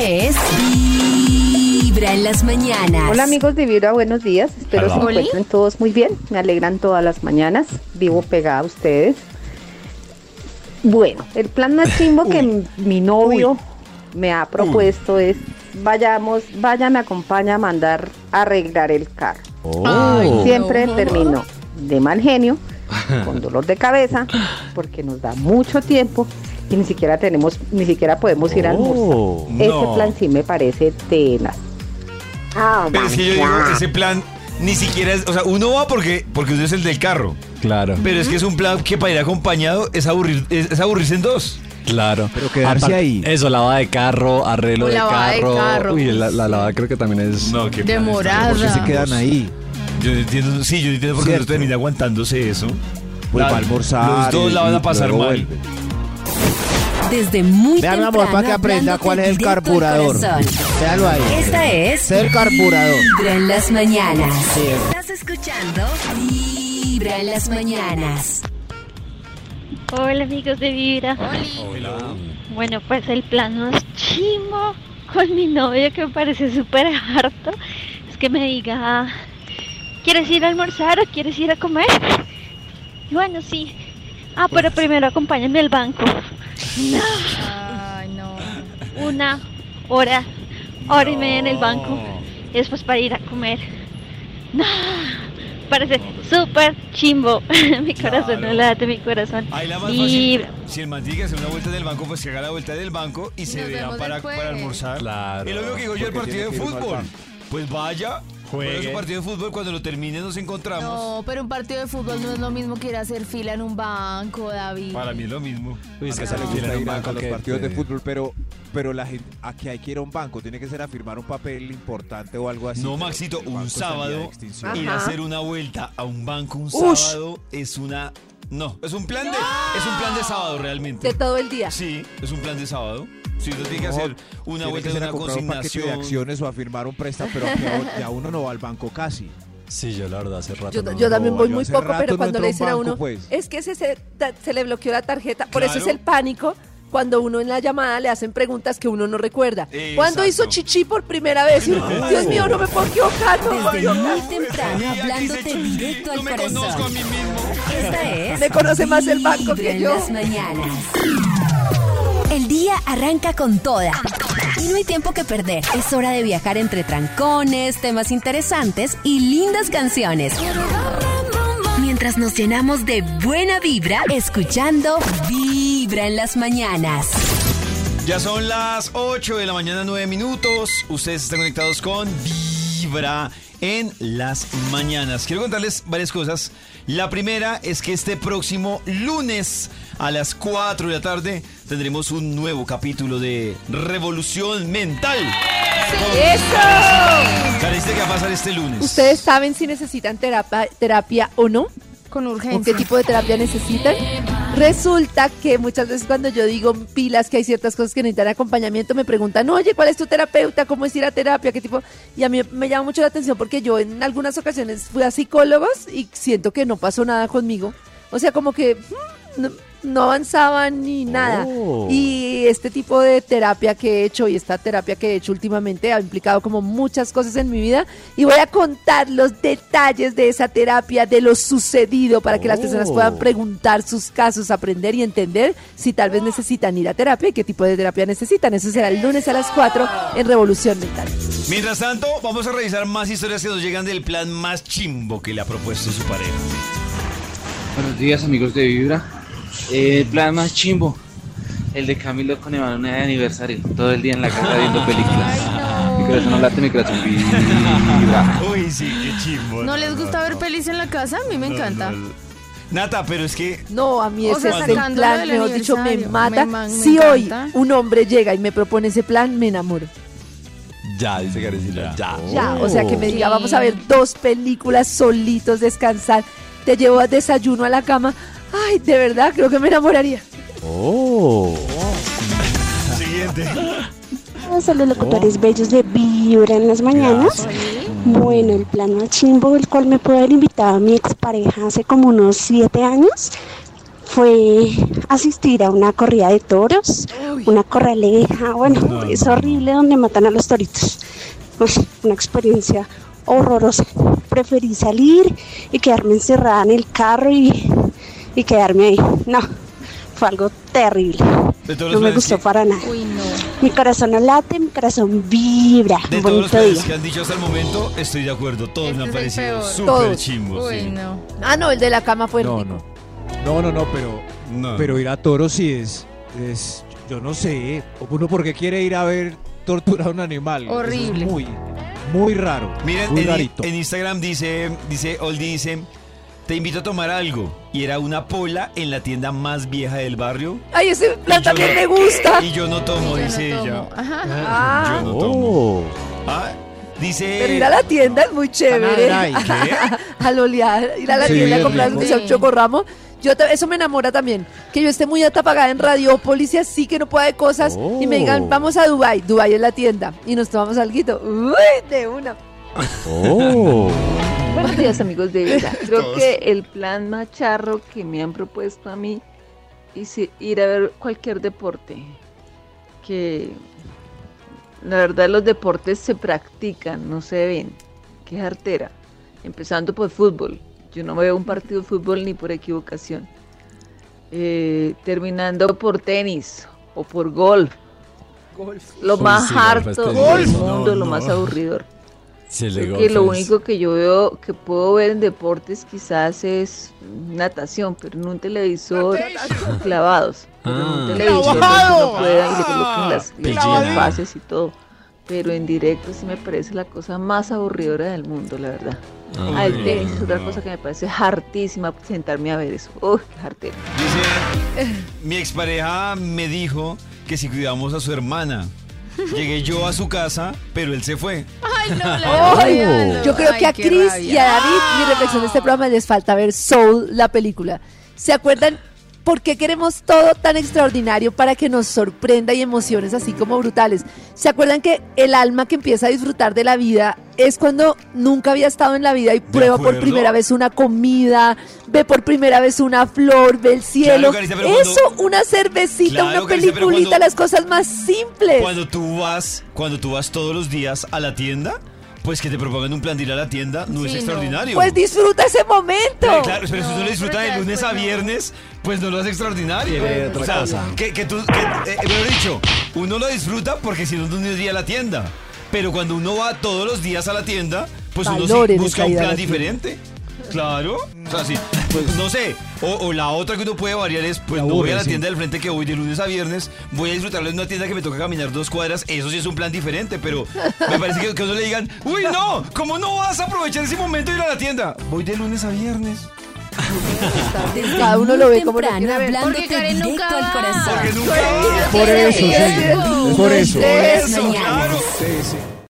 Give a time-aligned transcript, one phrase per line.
[0.00, 0.34] es
[1.82, 3.02] Vibra en las mañanas.
[3.10, 4.50] Hola amigos de Vibra, buenos días.
[4.58, 4.94] Espero Hola.
[4.94, 6.16] se encuentren todos muy bien.
[6.30, 7.66] Me alegran todas las mañanas.
[7.94, 9.16] Vivo pegada a ustedes.
[10.82, 13.58] Bueno, el plan más chimbo que mi novio
[14.14, 15.36] me ha propuesto es
[15.82, 19.42] vayamos, vaya, me acompaña a mandar a arreglar el carro.
[19.64, 20.42] Oh.
[20.44, 21.44] Siempre termino
[21.76, 22.56] de mal genio,
[23.26, 24.26] con dolor de cabeza,
[24.74, 26.26] porque nos da mucho tiempo
[26.70, 29.16] y ni siquiera tenemos, ni siquiera podemos ir a almorzar.
[29.16, 29.48] Oh.
[29.58, 29.94] Ese No.
[29.94, 31.56] plan sí me parece tenaz.
[32.92, 34.22] Pero es que yo digo, ese plan
[34.60, 37.34] ni siquiera es, o sea, uno va porque, porque uno es el del carro.
[37.60, 40.80] Claro, Pero es que es un plan que para ir acompañado es, aburrir, es, es
[40.80, 41.60] aburrirse en dos.
[41.86, 42.30] claro.
[42.34, 43.22] Pero quedarse Aparte- ahí.
[43.26, 45.54] Eso, lavada de carro, arreglo de lavada de carro.
[45.56, 45.94] carro.
[45.94, 47.52] Uy, la, la lavada creo que también es.
[47.52, 48.50] No, Demorada.
[48.50, 49.48] ¿Por qué se quedan ahí?
[50.02, 52.66] Yo no entiendo, sí, yo no entiendo por qué no termina aguantándose eso.
[53.32, 54.10] Pues La- va a almorzar.
[54.10, 55.18] Los dos y- la van a pasar mal.
[55.18, 55.46] vuelve.
[57.10, 60.16] Desde muy Vean, temprano amor, para que aprenda cuál es el carburador.
[60.80, 61.20] Véalo ahí.
[61.38, 63.00] Esta es Ser carburador.
[63.18, 64.34] Vibra en las mañanas.
[64.54, 64.62] Sí.
[64.88, 65.82] Estás escuchando
[66.16, 68.42] Vibra en las mañanas.
[69.92, 71.16] Hola amigos de Vibra.
[72.54, 74.74] Bueno, pues el plan más chimo
[75.12, 77.50] con mi novio que me parece súper harto
[78.08, 79.08] es que me diga,
[80.04, 81.86] ¿quieres ir a almorzar o quieres ir a comer?
[83.10, 83.74] Y bueno, sí.
[84.36, 86.04] Ah, pero primero acompáñame al banco.
[86.76, 88.36] Ay, no.
[88.96, 89.40] Una
[89.88, 90.24] hora,
[90.88, 91.98] hora y media en el banco.
[92.50, 93.58] Y después para ir a comer.
[94.52, 94.64] No,
[95.68, 97.42] parece súper chimbo.
[97.82, 99.46] mi corazón no late, mi corazón.
[99.50, 100.46] Ahí la más fácil.
[100.66, 102.90] Si el man hacer una vuelta en el banco, pues que haga la vuelta del
[102.90, 104.36] banco y se Nos vea para, después.
[104.36, 104.98] para almorzar.
[104.98, 105.48] Claro.
[105.48, 106.98] Es lo mismo que digo yo el partido de fútbol.
[107.50, 108.88] Pues vaya, juegue Juegue.
[108.88, 109.50] su partido de fútbol.
[109.52, 110.82] Cuando lo termine nos encontramos.
[110.84, 113.54] No, pero un partido de fútbol no es lo mismo que ir a hacer fila
[113.54, 114.92] en un banco, David.
[114.92, 115.78] Para mí es lo mismo.
[116.00, 117.70] Uy, es que A se le gusta un ir banco a los que partidos de
[117.70, 118.34] fútbol, pero,
[118.72, 121.18] pero la gente, aquí hay que ir a un banco, tiene que ser a firmar
[121.18, 122.82] un papel importante o algo así.
[122.82, 124.30] No, Maxito, un sábado
[124.74, 126.98] ir a hacer una vuelta a un banco un Ush.
[126.98, 128.12] sábado es una
[128.50, 131.06] no, es un plan de es un plan de sábado realmente.
[131.06, 131.70] De todo el día.
[131.70, 133.06] Sí, es un plan de sábado.
[133.40, 134.14] Si uno tiene que hacer
[134.44, 136.00] una Tiene vuelta de una comprar un paquete de consignación.
[136.00, 137.46] acciones o a firmar un préstamo, pero
[137.98, 139.30] ya uno no va al banco casi.
[139.68, 140.70] Sí, yo la verdad hace rato.
[140.72, 143.20] Yo, no- yo también voy yo muy poco, pero cuando le dicen a uno, pues.
[143.30, 146.54] es que se, se, le bloqueó la tarjeta, por eso es el pánico.
[146.90, 149.68] Cuando uno en la llamada le hacen preguntas que uno no recuerda.
[149.94, 150.50] ¿Cuándo hizo Exacto.
[150.50, 151.64] chichi por primera vez?
[151.66, 156.30] Dios mío, no me puedo equivocar, no Desde muy temprano hablándote directo al no me
[156.36, 156.92] conozco a corazón.
[156.92, 157.52] mí mismo.
[157.80, 159.94] Esta es Me conoce más el banco que en yo.
[159.94, 160.66] las mañanas.
[162.30, 163.90] El día arranca con toda.
[164.62, 165.64] Y no hay tiempo que perder.
[165.74, 170.34] Es hora de viajar entre trancones, temas interesantes y lindas canciones.
[171.80, 174.98] Mientras nos llenamos de buena vibra, escuchando
[175.28, 177.08] Vibra en las mañanas.
[178.06, 180.70] Ya son las 8 de la mañana, 9 minutos.
[180.88, 185.26] Ustedes están conectados con Vibra en las mañanas.
[185.26, 186.52] Quiero contarles varias cosas.
[186.86, 192.34] La primera es que este próximo lunes a las 4 de la tarde tendremos un
[192.34, 195.18] nuevo capítulo de Revolución Mental.
[196.14, 197.60] ¡Eso!
[197.60, 198.80] Cariste, ¿qué va a pasar este lunes?
[198.82, 201.66] ¿Ustedes saben si necesitan terapia, terapia o no?
[202.08, 202.60] Con ¿O urgencia.
[202.64, 203.94] qué tipo de terapia necesitan?
[204.60, 208.94] Resulta que muchas veces cuando yo digo pilas que hay ciertas cosas que necesitan acompañamiento,
[208.94, 210.66] me preguntan, oye, ¿cuál es tu terapeuta?
[210.66, 211.50] ¿Cómo es ir a terapia?
[211.50, 211.82] ¿Qué tipo?
[212.14, 215.10] Y a mí me llama mucho la atención porque yo en algunas ocasiones fui a
[215.10, 217.72] psicólogos y siento que no pasó nada conmigo.
[218.10, 219.50] O sea, como que mm, no,
[219.82, 221.46] no avanzaban ni nada.
[221.48, 221.88] Oh.
[221.90, 225.92] Y este tipo de terapia que he hecho y esta terapia que he hecho últimamente
[225.92, 227.86] ha implicado como muchas cosas en mi vida
[228.16, 232.60] y voy a contar los detalles de esa terapia, de lo sucedido para que las
[232.60, 232.94] personas Oh.
[232.94, 237.32] puedan preguntar sus casos, aprender y entender si tal vez necesitan ir a terapia y
[237.32, 238.54] qué tipo de terapia necesitan.
[238.54, 241.08] Eso será el lunes a las 4 en Revolución Mental.
[241.48, 245.34] Mientras tanto, vamos a revisar más historias que nos llegan del plan más chimbo que
[245.34, 246.30] le ha propuesto su pareja.
[247.76, 249.04] Buenos días amigos de Vibra.
[249.72, 250.96] El plan más chimbo.
[251.74, 253.58] El de Camilo con Emanuel de aniversario.
[253.76, 255.38] Todo el día en la casa viendo películas.
[255.98, 258.40] Mi corazón no late, mi corazón vibra.
[258.50, 259.62] Uy, sí, qué chimbo.
[259.62, 261.18] ¿No les gusta ver pelis en la casa?
[261.24, 261.92] A mí me encanta.
[262.72, 264.94] Nata, pero es que No, a mí O ese sea, es el plan,
[265.28, 266.44] mejor dicho, me mata.
[266.44, 267.58] Me ma- me si hoy encanta.
[267.58, 269.86] un hombre llega y me propone ese plan, me enamoro.
[270.98, 272.16] Ya, dice Karencita, ya.
[272.32, 273.30] Ya, o sea que me diga, Sí.
[273.30, 276.22] vamos a ver dos películas solitos, descansar,
[276.64, 278.12] te llevo a desayuno a la cama.
[278.68, 280.20] Ay, de verdad, creo que me enamoraría.
[280.62, 281.54] Oh.
[282.98, 283.48] siguiente.
[284.48, 287.46] Todos los locutores bellos de Vibra en las mañanas.
[288.04, 291.84] Bueno, el plan más chimbo, el cual me puede haber invitado a mi expareja hace
[291.84, 293.32] como unos siete años,
[294.04, 294.70] fue
[295.08, 297.06] asistir a una corrida de toros,
[297.46, 300.98] una corraleja, bueno, es horrible donde matan a los toritos.
[302.02, 302.88] Una experiencia
[303.26, 303.84] horrorosa.
[304.28, 305.34] Preferí salir
[305.70, 307.70] y quedarme encerrada en el carro y,
[308.34, 309.00] y quedarme ahí.
[309.26, 309.40] No,
[310.20, 311.24] fue algo terrible.
[311.66, 312.80] De todos los No me gustó que- para nada.
[312.88, 313.22] Uy, no.
[313.62, 315.98] Mi corazón no late, mi corazón vibra.
[316.10, 316.84] De todos los bonito planes día.
[316.84, 318.68] que han dicho hasta el momento, estoy de acuerdo.
[318.68, 320.64] Todos me han Este es el parecido súper chimbos.
[320.70, 320.90] Uy, sí.
[320.90, 321.20] no.
[321.42, 322.76] Ah, no, el de la cama fue No, rico.
[322.76, 322.90] no.
[323.44, 324.20] No, no, no, pero,
[324.52, 324.76] No.
[324.76, 326.06] pero ir a toros sí es,
[326.40, 330.64] es, yo no sé, uno porque quiere ir a ver torturar a un animal.
[330.64, 331.24] Eso es Horrible.
[331.26, 331.46] muy,
[332.12, 332.70] muy raro.
[332.84, 333.64] Miren, muy en, rarito.
[333.64, 335.78] en Instagram dice, dice, Oldie dice,
[336.50, 337.48] te invito a tomar algo.
[337.72, 340.58] Y era una pola en la tienda más vieja del barrio.
[340.72, 342.42] Ay, ese plan también no- me gusta.
[342.42, 343.62] Y yo no tomo, Yo no dice tomo.
[343.62, 343.84] ella.
[343.96, 344.22] Ajá.
[344.48, 345.78] Ah, Yo no tomo.
[345.78, 345.82] Oh.
[346.26, 346.50] Ah,
[347.00, 347.36] dice...
[347.40, 349.12] pero ir a la tienda es muy chévere.
[349.12, 349.32] Ay,
[350.18, 352.14] Al olear, ir a la Sí, tienda a comprar rico.
[352.16, 352.84] un chocorramo.
[353.22, 354.44] Yo eso me enamora también.
[354.72, 357.78] Que yo esté muy atapagada en Radiópolis y así que no pueda de cosas.
[358.00, 358.48] Y me digan, Oh.
[358.48, 360.14] vamos a Dubai Dubai es la tienda.
[360.26, 360.98] Y nos tomamos algo.
[360.98, 361.54] Uy,
[361.88, 362.34] de una.
[363.08, 363.88] Oh.
[364.60, 365.72] Buenos días amigos de vida.
[365.86, 366.18] Creo Todos.
[366.18, 369.22] que el plan más charro que me han propuesto a mí
[369.94, 372.02] es ir a ver cualquier deporte.
[373.06, 373.50] Que
[374.84, 377.72] la verdad los deportes se practican, no se ven.
[378.26, 378.90] Qué artera.
[379.44, 380.60] Empezando por fútbol.
[380.92, 383.26] Yo no veo un partido de fútbol ni por equivocación.
[384.30, 387.74] Eh, terminando por tenis o por golf.
[389.00, 391.06] Lo Uy, más sí, golf harto es del mundo, No, lo no.
[391.06, 391.84] más aburridor.
[392.58, 396.92] Creo golf que lo único que yo veo, que puedo ver en deportes quizás es
[397.28, 399.18] natación, pero en un televisor
[399.82, 400.46] clavados.
[400.64, 401.14] Pero en un Ah.
[401.16, 404.72] televisor donde uno pueda y le coloquen las, bases y todo.
[405.28, 408.98] Pero en directo sí me parece la cosa más aburridora del mundo, la verdad.
[409.38, 410.44] Ah, Ah, el Ay, tenis es otra no.
[410.46, 412.90] cosa que me parece hartísima sentarme a ver eso.
[413.00, 413.76] Uy, qué hartera.
[413.96, 414.92] Dice,
[415.22, 416.98] mi expareja me dijo
[417.28, 418.66] que si cuidamos a su hermana.
[419.34, 421.44] Llegué yo a su casa, pero él se fue.
[421.62, 424.32] Ay, no, la rabia, Yo creo ay, que a Chris rabia.
[424.32, 427.80] y a David, mi reflexión de este programa les falta ver Soul, la película.
[428.16, 428.78] ¿Se acuerdan
[429.30, 434.02] por qué queremos todo tan extraordinario para que nos sorprenda y emociones así como brutales?
[434.34, 438.50] ¿Se acuerdan que el alma que empieza a disfrutar de la vida es cuando nunca
[438.50, 441.56] había estado en la vida y prueba por primera vez una comida,
[441.86, 444.32] ve por primera vez una flor, ve el cielo?
[444.32, 448.60] Carita, pero cuando- Eso, una cervecita, Claro, una Carita, peliculita, cuando- las cosas más simples.
[448.62, 451.78] Cuando tú vas, cuando tú vas todos los días a la tienda,
[452.22, 454.16] pues que te propongan un plan de ir a la tienda no es Sí, no.
[454.24, 454.74] extraordinario.
[454.74, 456.42] Pues disfruta ese momento.
[456.42, 458.52] Claro, pero si No, uno lo disfruta pero de lunes a viernes,
[458.82, 460.02] pues no lo hace extraordinario.
[460.28, 460.84] Otra o sea, cosa.
[460.96, 462.60] que, que tú, que, eh, mejor dicho,
[462.94, 465.24] uno lo disfruta porque si no, no iría a la tienda.
[465.72, 469.16] Pero cuando uno va todos los días a la tienda, pues uno sí busca un
[469.16, 469.98] plan diferente.
[470.50, 470.96] Claro.
[471.26, 471.54] O sea, sí.
[471.92, 472.54] Pues no sé.
[472.82, 475.08] O, o la otra que uno puede variar es, pues no voy a la sí.
[475.10, 477.86] tienda del frente que voy de lunes a viernes, voy a disfrutarlo en una tienda
[477.86, 479.04] que me toca caminar dos cuadras.
[479.08, 480.46] Eso sí es un plan diferente, pero
[480.90, 483.84] me parece que, que a uno le digan, uy, no, ¿cómo no vas a aprovechar
[483.84, 484.96] ese momento de ir a la tienda?
[485.10, 486.20] Voy de lunes a viernes.
[487.74, 489.26] Desde Cada uno muy lo ve como lo temprano, quiere ver.
[489.36, 490.52] hablándote Porque Karen directo nunca al va.
[490.52, 490.94] corazón.
[490.94, 491.90] Porque nunca va.
[491.92, 492.52] Por eso, sí.
[492.54, 493.36] Eso.
[493.36, 493.80] Por eso.
[493.80, 494.42] Eso.
[494.42, 494.62] Mañanas.
[494.64, 494.98] claro.
[495.18, 495.56] Sí, sí.